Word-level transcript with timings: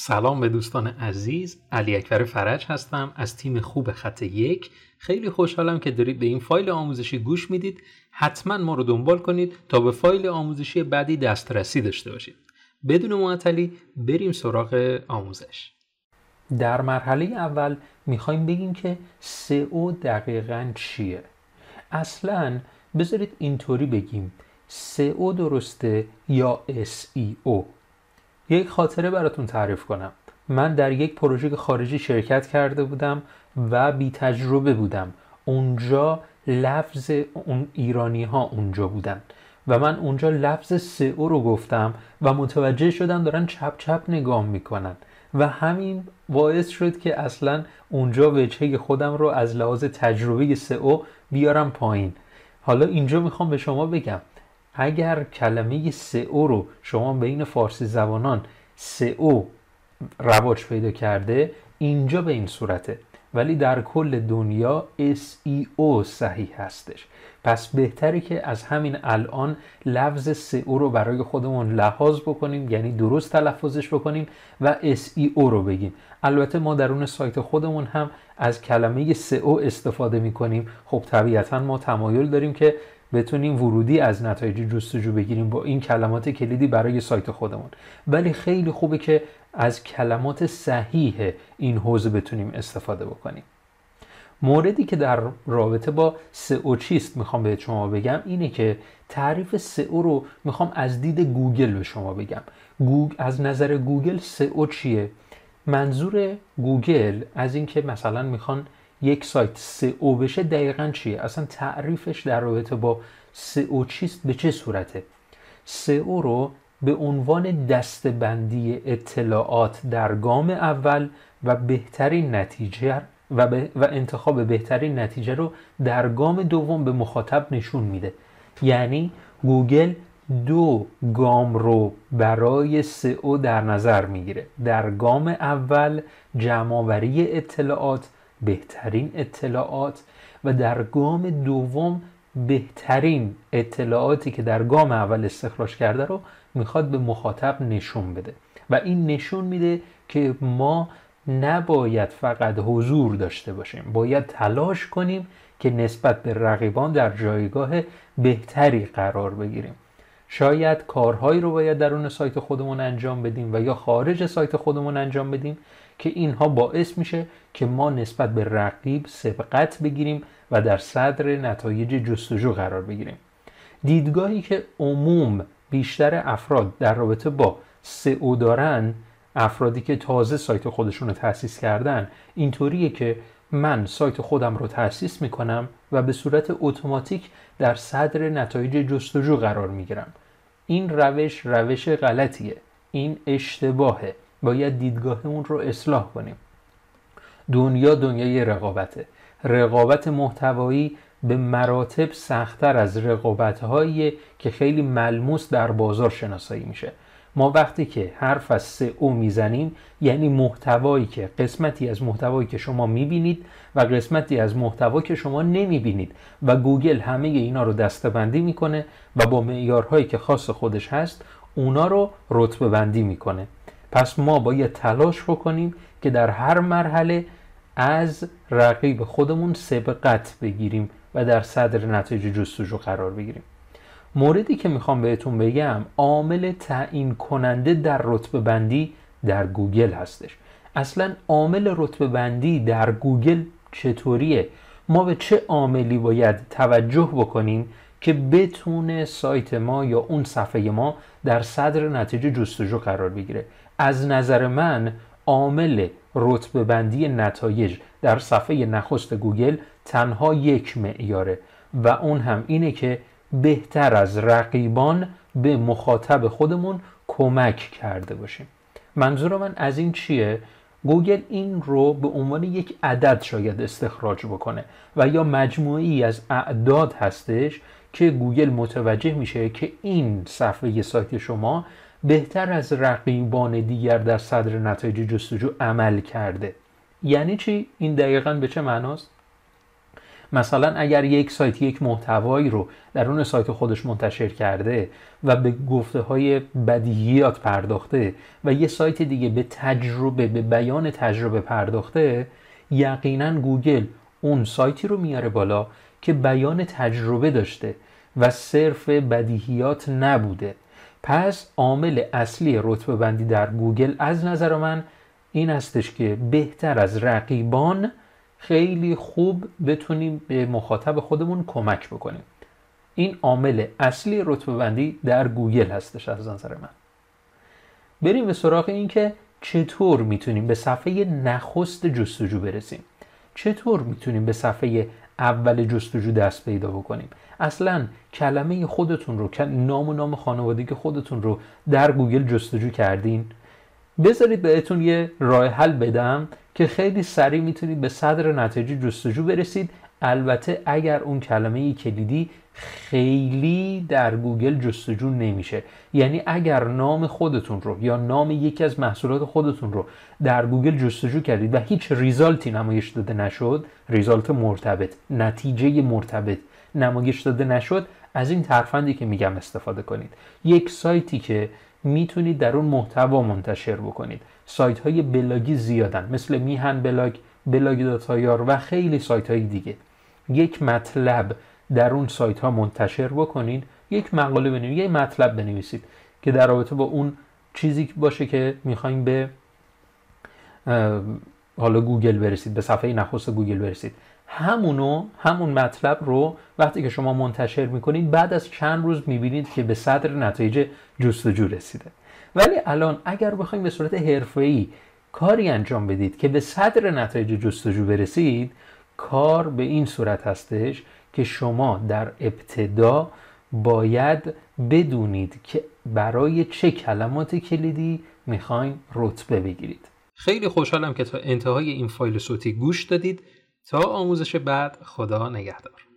سلام 0.00 0.40
به 0.40 0.48
دوستان 0.48 0.86
عزیز 0.86 1.62
علی 1.72 1.96
اکبر 1.96 2.24
فرج 2.24 2.64
هستم 2.66 3.12
از 3.16 3.36
تیم 3.36 3.60
خوب 3.60 3.92
خط 3.92 4.22
یک. 4.22 4.70
خیلی 4.98 5.30
خوشحالم 5.30 5.78
که 5.78 5.90
دارید 5.90 6.18
به 6.18 6.26
این 6.26 6.38
فایل 6.38 6.70
آموزشی 6.70 7.18
گوش 7.18 7.50
می‌دید. 7.50 7.82
حتما 8.10 8.58
ما 8.58 8.74
رو 8.74 8.82
دنبال 8.82 9.18
کنید 9.18 9.52
تا 9.68 9.80
به 9.80 9.90
فایل 9.90 10.28
آموزشی 10.28 10.82
بعدی 10.82 11.16
دسترسی 11.16 11.80
داشته 11.80 12.12
باشید. 12.12 12.36
بدون 12.88 13.14
معطلی 13.14 13.72
بریم 13.96 14.32
سراغ 14.32 15.00
آموزش. 15.08 15.72
در 16.58 16.80
مرحله 16.80 17.24
اول 17.24 17.76
می‌خوایم 18.06 18.46
بگیم 18.46 18.72
که 18.72 18.98
SEO 19.22 20.02
دقیقا 20.02 20.72
چیه. 20.74 21.24
اصلا 21.90 22.60
بذارید 22.98 23.32
اینطوری 23.38 23.86
بگیم. 23.86 24.32
SEO 24.68 25.34
درسته 25.36 26.06
یا 26.28 26.60
SEO 26.68 27.77
یک 28.50 28.68
خاطره 28.68 29.10
براتون 29.10 29.46
تعریف 29.46 29.84
کنم. 29.84 30.12
من 30.48 30.74
در 30.74 30.92
یک 30.92 31.14
پروژه 31.14 31.56
خارجی 31.56 31.98
شرکت 31.98 32.46
کرده 32.46 32.84
بودم 32.84 33.22
و 33.70 33.92
بی 33.92 34.10
تجربه 34.10 34.74
بودم. 34.74 35.12
اونجا 35.44 36.20
لفظ 36.46 37.10
اون 37.34 37.68
ایرانی 37.72 38.24
ها 38.24 38.42
اونجا 38.42 38.88
بودن. 38.88 39.20
و 39.68 39.78
من 39.78 39.96
اونجا 39.96 40.30
لفظ 40.30 40.82
سئو 40.82 41.28
رو 41.28 41.42
گفتم 41.42 41.94
و 42.22 42.34
متوجه 42.34 42.90
شدم 42.90 43.24
دارن 43.24 43.46
چپ 43.46 43.72
چپ 43.78 44.02
نگاه 44.08 44.46
می‌کنن. 44.46 44.96
و 45.34 45.48
همین 45.48 46.04
باعث 46.28 46.68
شد 46.68 46.98
که 46.98 47.20
اصلا 47.20 47.64
اونجا 47.88 48.30
وجهه 48.30 48.76
خودم 48.76 49.14
رو 49.14 49.26
از 49.26 49.56
لحاظ 49.56 49.84
تجربه 49.84 50.54
سئو 50.54 50.98
بیارم 51.30 51.70
پایین. 51.70 52.12
حالا 52.62 52.86
اینجا 52.86 53.20
می‌خوام 53.20 53.50
به 53.50 53.56
شما 53.56 53.86
بگم. 53.86 54.20
اگر 54.78 55.24
کلمه 55.24 55.90
سئو 55.90 56.46
رو 56.46 56.66
شما 56.82 57.12
بین 57.12 57.44
فارسی 57.44 57.86
زبانان 57.86 58.40
سئو 58.76 59.42
رواج 60.18 60.66
پیدا 60.66 60.90
کرده 60.90 61.50
اینجا 61.78 62.22
به 62.22 62.32
این 62.32 62.46
صورته. 62.46 62.98
ولی 63.34 63.54
در 63.54 63.82
کل 63.82 64.20
دنیا 64.20 64.84
SEO 64.98 66.02
صحیح 66.04 66.62
هستش. 66.62 67.06
پس 67.44 67.68
بهتره 67.68 68.20
که 68.20 68.48
از 68.48 68.62
همین 68.62 68.96
الان 69.04 69.56
لفظ 69.86 70.36
سئو 70.36 70.78
رو 70.78 70.90
برای 70.90 71.18
خودمون 71.18 71.74
لحاظ 71.74 72.20
بکنیم 72.20 72.70
یعنی 72.70 72.92
درست 72.92 73.32
تلفظش 73.32 73.88
بکنیم 73.88 74.26
و 74.60 74.76
SEO 74.82 75.36
رو 75.36 75.62
بگیم. 75.62 75.94
البته 76.22 76.58
ما 76.58 76.74
درون 76.74 77.06
سایت 77.06 77.40
خودمون 77.40 77.84
هم 77.84 78.10
از 78.38 78.62
کلمه 78.62 79.12
سئو 79.12 79.60
استفاده 79.62 80.20
می‌کنیم. 80.20 80.68
خب 80.86 81.04
طبیعتا 81.10 81.60
ما 81.60 81.78
تمایل 81.78 82.26
داریم 82.26 82.52
که 82.52 82.74
بتونیم 83.12 83.62
ورودی 83.62 84.00
از 84.00 84.22
نتایج 84.22 84.56
جستجو 84.56 85.12
بگیریم 85.12 85.50
با 85.50 85.64
این 85.64 85.80
کلمات 85.80 86.28
کلیدی 86.28 86.66
برای 86.66 87.00
سایت 87.00 87.30
خودمون. 87.30 87.70
ولی 88.06 88.32
خیلی 88.32 88.70
خوبه 88.70 88.98
که 88.98 89.22
از 89.54 89.84
کلمات 89.84 90.46
صحیح 90.46 91.32
این 91.58 91.78
حوزه 91.78 92.10
بتونیم 92.10 92.50
استفاده 92.54 93.04
بکنیم. 93.04 93.42
موردی 94.42 94.84
که 94.84 94.96
در 94.96 95.20
رابطه 95.46 95.90
با 95.90 96.16
سئو 96.32 96.76
چیست 96.76 97.16
می‌خوام 97.16 97.42
به 97.42 97.56
شما 97.56 97.88
بگم 97.88 98.20
اینه 98.24 98.48
که 98.48 98.76
تعریف 99.08 99.56
سئو 99.56 100.02
رو 100.02 100.24
می‌خوام 100.44 100.72
از 100.74 101.00
دید 101.00 101.20
گوگل 101.20 101.72
به 101.72 101.82
شما 101.82 102.14
بگم. 102.14 102.42
گوگ 102.78 103.12
از 103.18 103.40
نظر 103.40 103.76
گوگل 103.76 104.18
سئو 104.18 104.66
چیه؟ 104.66 105.10
منظور 105.66 106.36
گوگل 106.58 107.22
از 107.34 107.54
اینکه 107.54 107.82
مثلا 107.82 108.22
می‌خوان 108.22 108.66
یک 109.02 109.24
سایت 109.24 109.50
سئو 109.54 110.14
بشه 110.14 110.42
دقیقا 110.42 110.90
چیه؟ 110.90 111.20
اصلا 111.20 111.44
تعریفش 111.44 112.26
در 112.26 112.40
رابطه 112.40 112.76
با 112.76 113.00
سئو 113.32 113.84
چیست؟ 113.84 114.20
به 114.24 114.34
چه 114.34 114.50
صورته؟ 114.50 115.02
سئو 115.64 116.22
رو 116.22 116.50
به 116.82 116.94
عنوان 116.94 117.66
دستبندی 117.66 118.80
اطلاعات 118.86 119.80
در 119.90 120.14
گام 120.14 120.50
اول 120.50 121.08
و 121.44 121.56
بهترین 121.56 122.34
نتیجه 122.34 123.02
و, 123.30 123.46
و 123.76 123.84
انتخاب 123.90 124.44
بهترین 124.44 124.98
نتیجه 124.98 125.34
رو 125.34 125.52
در 125.84 126.08
گام 126.08 126.42
دوم 126.42 126.84
به 126.84 126.92
مخاطب 126.92 127.46
نشون 127.50 127.82
میده. 127.82 128.12
یعنی 128.62 129.10
گوگل 129.42 129.92
دو 130.46 130.86
گام 131.14 131.54
رو 131.54 131.92
برای 132.12 132.82
سئو 132.82 133.36
در 133.36 133.60
نظر 133.60 134.06
می‌گیره. 134.06 134.46
در 134.64 134.90
گام 134.90 135.28
اول 135.28 136.00
جمعآوری 136.36 137.32
اطلاعات 137.32 138.08
بهترین 138.42 139.10
اطلاعات 139.14 140.02
و 140.44 140.52
در 140.52 140.82
گام 140.82 141.30
دوم 141.30 142.02
بهترین 142.46 143.34
اطلاعاتی 143.52 144.30
که 144.30 144.42
در 144.42 144.62
گام 144.62 144.92
اول 144.92 145.24
استخراج 145.24 145.76
کرده 145.76 146.04
رو 146.04 146.20
می‌خواد 146.54 146.88
به 146.88 146.98
مخاطب 146.98 147.62
نشون 147.62 148.14
بده. 148.14 148.34
و 148.70 148.74
این 148.74 149.06
نشون 149.06 149.44
میده 149.44 149.80
که 150.08 150.34
ما 150.40 150.88
نباید 151.28 152.08
فقط 152.08 152.54
حضور 152.58 153.16
داشته 153.16 153.52
باشیم 153.52 153.84
باید 153.92 154.26
تلاش 154.26 154.86
کنیم 154.86 155.26
که 155.60 155.70
نسبت 155.70 156.22
به 156.22 156.34
رقیبان 156.34 156.92
در 156.92 157.16
جایگاه 157.16 157.70
بهتری 158.18 158.84
قرار 158.84 159.34
بگیریم. 159.34 159.74
شاید 160.28 160.86
کارهایی 160.86 161.40
رو 161.40 161.50
باید 161.50 161.78
درون 161.78 162.08
سایت 162.08 162.38
خودمون 162.38 162.80
انجام 162.80 163.22
بدیم 163.22 163.54
و 163.54 163.60
یا 163.60 163.74
خارج 163.74 164.26
سایت 164.26 164.56
خودمون 164.56 164.96
انجام 164.96 165.30
بدیم 165.30 165.58
که 165.98 166.08
اینها 166.08 166.48
باعث 166.48 166.98
میشه 166.98 167.26
که 167.54 167.66
ما 167.66 167.90
نسبت 167.90 168.34
به 168.34 168.44
رقیب 168.44 169.06
سبقت 169.08 169.82
بگیریم 169.82 170.22
و 170.50 170.62
در 170.62 170.78
صدر 170.78 171.36
نتایج 171.36 171.88
جستجو 171.88 172.52
قرار 172.52 172.82
بگیریم. 172.82 173.16
دیدگاهی 173.84 174.42
که 174.42 174.64
عموم 174.80 175.46
بیشتر 175.70 176.22
افراد 176.24 176.78
در 176.78 176.94
رابطه 176.94 177.30
با 177.30 177.58
سئو 177.82 178.36
دارن 178.36 178.94
افرادی 179.36 179.80
که 179.80 179.96
تازه 179.96 180.36
سایت 180.36 180.68
خودشون 180.68 181.08
رو 181.08 181.14
تأسیس 181.14 181.60
کردن 181.60 182.08
اینطوریه 182.34 182.90
که 182.90 183.16
من 183.52 183.86
سایت 183.86 184.20
خودم 184.20 184.56
رو 184.56 184.66
تأسیس 184.66 185.22
می‌کنم 185.22 185.68
و 185.92 186.02
به 186.02 186.12
صورت 186.12 186.56
اتوماتیک 186.60 187.30
در 187.58 187.74
صدر 187.74 188.28
نتایج 188.28 188.72
جستجو 188.72 189.36
قرار 189.36 189.68
می‌گیرم. 189.68 190.12
این 190.66 190.88
روش 190.88 191.46
روش 191.46 191.88
غلطیه. 191.88 192.56
این 192.90 193.16
اشتباهه. 193.26 194.14
باید 194.42 194.78
دیدگاهمون 194.78 195.44
رو 195.44 195.58
اصلاح 195.58 196.06
کنیم. 196.14 196.36
دنیا 197.52 197.94
دنیای 197.94 198.44
رقابته. 198.44 199.06
رقابت 199.44 200.08
محتوایی 200.08 200.96
به 201.22 201.36
مراتب 201.36 202.12
سختتر 202.12 202.76
از 202.76 202.96
رقابت 202.96 203.60
که 204.38 204.50
خیلی 204.50 204.82
ملموس 204.82 205.50
در 205.50 205.72
بازار 205.72 206.10
شناسایی 206.10 206.64
میشه. 206.64 206.92
ما 207.36 207.50
وقتی 207.50 207.86
که 207.86 208.12
حرف 208.16 208.50
از 208.50 208.62
سه 208.62 208.92
او 208.96 209.12
می‌زنیم 209.12 209.76
یعنی 210.00 210.28
محتوایی 210.28 211.06
که 211.06 211.30
قسمتی 211.38 211.88
از 211.88 212.02
محتوایی 212.02 212.48
که 212.48 212.58
شما 212.58 212.86
می‌بینید 212.86 213.44
و 213.74 213.80
قسمتی 213.80 214.40
از 214.40 214.56
محتوا 214.56 215.00
که 215.00 215.14
شما 215.14 215.42
نمی‌بینید. 215.42 216.14
و 216.42 216.56
گوگل 216.56 217.00
همه 217.00 217.28
اینا 217.28 217.62
رو 217.62 217.72
دستبندی 217.72 218.40
می‌کنه 218.40 218.84
و 219.16 219.26
با 219.26 219.40
معیارهایی 219.40 220.04
که 220.04 220.18
خاص 220.18 220.50
خودش 220.50 220.88
هست 220.88 221.24
اونا 221.54 221.86
رو 221.86 222.10
رتبه 222.30 222.68
بندی 222.68 223.02
می‌کنه. 223.02 223.46
پس 223.92 224.18
ما 224.18 224.38
باید 224.38 224.72
تلاش 224.72 225.22
بکنیم 225.22 225.74
که 226.02 226.10
در 226.10 226.30
هر 226.30 226.60
مرحله 226.60 227.24
از 227.76 228.28
رقیب 228.50 229.04
خودمون 229.04 229.54
سبقت 229.54 230.34
بگیریم 230.42 230.90
و 231.14 231.24
در 231.24 231.40
صدر 231.42 231.86
نتایج 231.86 232.22
جستجو 232.22 232.76
قرار 232.76 233.10
بگیریم. 233.10 233.42
موردی 234.14 234.56
که 234.56 234.68
می‌خوام 234.68 235.02
بهتون 235.02 235.38
بگم 235.38 235.82
عامل 235.96 236.52
تعیین 236.52 237.14
کننده 237.14 237.74
در 237.74 238.00
رتبه 238.04 238.40
بندی 238.40 238.92
در 239.26 239.46
گوگل 239.46 239.92
هستش. 239.92 240.36
اصلا 240.76 241.12
عامل 241.28 241.74
رتبه 241.76 242.06
بندی 242.06 242.60
در 242.60 242.92
گوگل 242.92 243.42
چطوریه؟ 243.72 244.48
ما 244.88 245.04
به 245.04 245.14
چه 245.14 245.42
عاملی 245.48 245.98
باید 245.98 246.36
توجه 246.50 247.08
بکنیم 247.12 247.68
که 248.00 248.12
بتونه 248.12 249.04
سایت 249.04 249.54
ما 249.54 249.84
یا 249.84 249.98
اون 249.98 250.24
صفحه 250.24 250.70
ما 250.70 250.96
در 251.24 251.42
صدر 251.42 251.88
نتیجه 251.88 252.30
جستجو 252.30 252.78
قرار 252.78 253.08
بگیره 253.08 253.44
از 253.78 254.06
نظر 254.06 254.46
من 254.46 254.92
عامل 255.26 255.88
رتبه 256.14 256.64
بندی 256.64 257.08
نتایج 257.08 257.76
در 258.02 258.18
صفحه 258.18 258.66
نخست 258.66 259.14
گوگل 259.14 259.56
تنها 259.84 260.34
یک 260.34 260.78
معیاره 260.78 261.38
و 261.74 261.88
اون 261.88 262.20
هم 262.20 262.44
اینه 262.46 262.72
که 262.72 262.98
بهتر 263.32 263.94
از 263.94 264.18
رقیبان 264.18 265.08
به 265.34 265.56
مخاطب 265.56 266.28
خودمون 266.28 266.80
کمک 267.08 267.56
کرده 267.56 268.14
باشیم 268.14 268.46
منظور 268.96 269.36
من 269.36 269.52
از 269.56 269.78
این 269.78 269.92
چیه؟ 269.92 270.38
گوگل 270.84 271.20
این 271.28 271.62
رو 271.62 271.94
به 271.94 272.08
عنوان 272.08 272.42
یک 272.42 272.76
عدد 272.82 273.22
شاید 273.22 273.60
استخراج 273.60 274.26
بکنه 274.26 274.64
و 274.96 275.08
یا 275.08 275.24
مجموعی 275.24 276.04
از 276.04 276.20
اعداد 276.30 276.92
هستش 276.92 277.60
که 277.92 278.10
گوگل 278.10 278.50
متوجه 278.50 279.14
میشه 279.14 279.48
که 279.48 279.72
این 279.82 280.22
صفحه 280.26 280.82
سایت 280.82 281.18
شما 281.18 281.66
بهتر 282.04 282.52
از 282.52 282.72
رقیبان 282.72 283.60
دیگر 283.60 283.98
در 283.98 284.18
صدر 284.18 284.58
نتایج 284.58 284.96
جستجو 284.96 285.50
عمل 285.60 286.00
کرده. 286.00 286.54
یعنی 287.02 287.36
چی؟ 287.36 287.66
این 287.78 287.94
دقیقا 287.94 288.34
به 288.34 288.48
چه 288.48 288.60
معناست؟ 288.60 289.10
مثلا 290.32 290.74
اگر 290.74 291.04
یک 291.04 291.30
سایت 291.30 291.62
یک 291.62 291.82
محتوایی 291.82 292.50
رو 292.50 292.68
در 292.94 293.08
اون 293.08 293.24
سایت 293.24 293.52
خودش 293.52 293.86
منتشر 293.86 294.28
کرده 294.28 294.90
و 295.24 295.36
به 295.36 295.54
گفته 295.70 296.00
های 296.00 296.38
بدیهیات 296.38 297.40
پرداخته 297.40 298.14
و 298.44 298.52
یه 298.52 298.68
سایت 298.68 299.02
دیگه 299.02 299.28
به 299.28 299.42
تجربه 299.50 300.26
به 300.26 300.42
بیان 300.42 300.90
تجربه 300.90 301.40
پرداخته 301.40 302.26
یقینا 302.70 303.40
گوگل 303.40 303.84
اون 304.20 304.44
سایتی 304.44 304.88
رو 304.88 304.96
میاره 304.96 305.28
بالا 305.28 305.66
که 306.02 306.12
بیان 306.12 306.64
تجربه 306.64 307.30
داشته 307.30 307.74
و 308.16 308.30
صرف 308.30 308.88
بدیهیات 308.88 309.88
نبوده. 309.88 310.54
پس 311.02 311.50
عامل 311.56 312.02
اصلی 312.12 312.60
رتبه 312.64 312.96
بندی 312.96 313.24
در 313.24 313.46
گوگل 313.50 313.94
از 313.98 314.24
نظر 314.24 314.56
من 314.56 314.84
این 315.32 315.50
استش 315.50 315.90
که 315.94 316.18
بهتر 316.30 316.78
از 316.78 317.04
رقیبان 317.04 317.92
خیلی 318.38 318.94
خوب 318.94 319.48
بتونیم 319.66 320.20
به 320.28 320.46
مخاطب 320.46 321.00
خودمون 321.00 321.44
کمک 321.46 321.86
بکنیم. 321.88 322.22
این 322.94 323.18
عامل 323.22 323.66
اصلی 323.80 324.22
رتبه 324.26 324.56
بندی 324.56 324.98
در 325.04 325.28
گوگل 325.28 325.70
هستش 325.70 326.08
از 326.08 326.28
نظر 326.28 326.54
من. 326.54 326.68
بریم 328.02 328.26
به 328.26 328.32
سراغ 328.32 328.68
این 328.68 328.88
که 328.88 329.12
چطور 329.40 330.02
می‌تونیم 330.02 330.46
به 330.46 330.54
صفحه 330.54 331.04
نخست 331.04 331.86
جستجو 331.86 332.40
برسیم. 332.40 332.84
چطور 333.34 333.80
می‌تونیم 333.80 334.26
به 334.26 334.32
صفحه 334.32 334.88
اول 335.18 335.64
جستجو 335.64 336.12
دست 336.12 336.44
پیدا 336.44 336.68
بکنیم. 336.68 337.08
اصلا 337.40 337.86
کلمه 338.14 338.66
خودتون 338.66 339.18
رو 339.18 339.30
نام 339.46 339.88
و 339.88 339.92
نام 339.92 340.16
خانوادگی 340.16 340.74
خودتون 340.74 341.22
رو 341.22 341.38
در 341.70 341.92
گوگل 341.92 342.22
جستجو 342.22 342.68
کردین. 342.68 343.24
بذارید 344.04 344.42
بهتون 344.42 344.82
یه 344.82 345.10
راه 345.20 345.46
حل 345.46 345.72
بدم 345.72 346.28
که 346.54 346.66
خیلی 346.66 347.02
سریع 347.02 347.40
می‌تونید 347.40 347.80
به 347.80 347.88
صدر 347.88 348.32
نتایج 348.32 348.68
جستجو 348.68 349.22
برسید. 349.22 349.70
البته 350.02 350.62
اگر 350.66 351.00
اون 351.00 351.20
کلمه 351.20 351.72
کلیدی 351.72 352.30
خیلی 352.54 353.86
در 353.88 354.16
گوگل 354.16 354.54
جستجو 354.54 355.10
نمیشه. 355.10 355.62
یعنی 355.92 356.22
اگر 356.26 356.64
نام 356.64 357.06
خودتون 357.06 357.62
رو 357.62 357.76
یا 357.80 357.96
نام 357.96 358.30
یکی 358.30 358.64
از 358.64 358.80
محصولات 358.80 359.24
خودتون 359.24 359.72
رو 359.72 359.86
در 360.22 360.46
گوگل 360.46 360.76
جستجو 360.78 361.20
کردید 361.20 361.54
و 361.54 361.58
هیچ 361.58 361.92
result 361.92 362.42
ی 362.42 362.50
نمایش 362.50 362.88
داده 362.88 363.14
نشد 363.14 363.64
result 363.88 364.30
مرتبط 364.30 364.94
نتیجه 365.10 365.82
مرتبط 365.82 366.38
نمایش 366.74 367.20
داده 367.20 367.44
نشد 367.44 367.86
از 368.14 368.30
این 368.30 368.42
ترفندی 368.42 368.94
که 368.94 369.06
میگم 369.06 369.36
استفاده 369.36 369.82
کنید. 369.82 370.14
یک 370.44 370.70
سایتی 370.70 371.18
که 371.18 371.48
می‌تونید 371.84 372.38
در 372.38 372.56
اون 372.56 372.64
محتوا 372.64 373.22
منتشر 373.22 373.76
بکنید. 373.76 374.20
سایت 374.46 374.78
های 374.78 375.02
بلاگی 375.02 375.54
زیادن 375.54 376.08
مثل 376.12 376.38
میهن 376.38 376.82
بلاگ 376.82 377.14
بلاگ 377.46 377.82
dot 377.82 378.19
ir 378.19 378.44
و 378.46 378.56
خیلی 378.56 378.98
سایت 378.98 379.30
های 379.30 379.40
دیگه. 379.40 379.74
یک 380.28 380.62
مطلب 380.62 381.36
در 381.74 381.94
اون 381.94 382.08
سایت 382.08 382.40
ها 382.40 382.50
منتشر 382.50 383.08
بکنید 383.08 383.64
یک 383.90 384.14
مقاله 384.14 384.50
بنویسید 384.50 384.78
یک 384.78 384.90
مطلب 384.90 385.36
بنویسید 385.36 385.84
که 386.22 386.32
در 386.32 386.46
رابطه 386.46 386.74
با 386.74 386.84
اون 386.84 387.12
چیزی 387.54 387.88
باشه 387.96 388.26
که 388.26 388.54
می‌خوایم 388.64 389.04
به 389.04 389.28
حالا 391.56 391.80
گوگل 391.80 392.18
برسید 392.18 392.54
به 392.54 392.60
صفحه 392.60 392.92
نخست 392.92 393.30
گوگل 393.30 393.58
برسید. 393.58 393.92
همونو 394.26 395.04
همون 395.18 395.50
مطلب 395.50 395.98
رو 396.00 396.36
وقتی 396.58 396.82
که 396.82 396.88
شما 396.88 397.12
منتشر 397.12 397.66
می‌کنید 397.66 398.10
بعد 398.10 398.32
از 398.32 398.50
چند 398.50 398.84
روز 398.84 399.02
می‌بینید 399.06 399.50
که 399.54 399.62
به 399.62 399.74
صدر 399.74 400.10
نتایج 400.10 400.66
جستجو 401.00 401.48
رسیده. 401.48 401.84
ولی 402.36 402.56
الان 402.66 402.98
اگر 403.04 403.34
بخوایم 403.34 403.62
به 403.62 403.70
صورت 403.70 403.94
حرفه‌ای 403.94 404.68
کاری 405.12 405.48
انجام 405.48 405.86
بدید 405.86 406.18
که 406.18 406.28
به 406.28 406.40
صدر 406.40 406.90
نتایج 406.90 407.28
جستجو 407.28 407.84
برسید 407.84 408.52
کار 408.98 409.48
به 409.48 409.62
این 409.62 409.86
صورت 409.86 410.26
هستش 410.26 410.82
که 411.12 411.24
شما 411.24 411.80
در 411.88 412.12
ابتدا 412.20 413.10
باید 413.52 414.34
بدونید 414.70 415.40
که 415.44 415.64
برای 415.86 416.44
چه 416.44 416.70
کلمات 416.70 417.36
کلیدی 417.36 418.04
می‌خواین 418.26 418.78
رتبه 418.94 419.40
بگیرید. 419.40 419.88
خیلی 420.14 420.48
خوشحالم 420.48 420.94
که 420.94 421.04
تا 421.04 421.18
انتهای 421.18 421.70
این 421.70 421.88
فایل 421.88 422.18
صوتی 422.18 422.52
گوش 422.52 422.84
دادید. 422.84 423.22
تا 423.68 423.78
آموزش 423.78 424.36
بعد 424.36 424.78
خدا 424.82 425.28
نگهدار. 425.28 425.87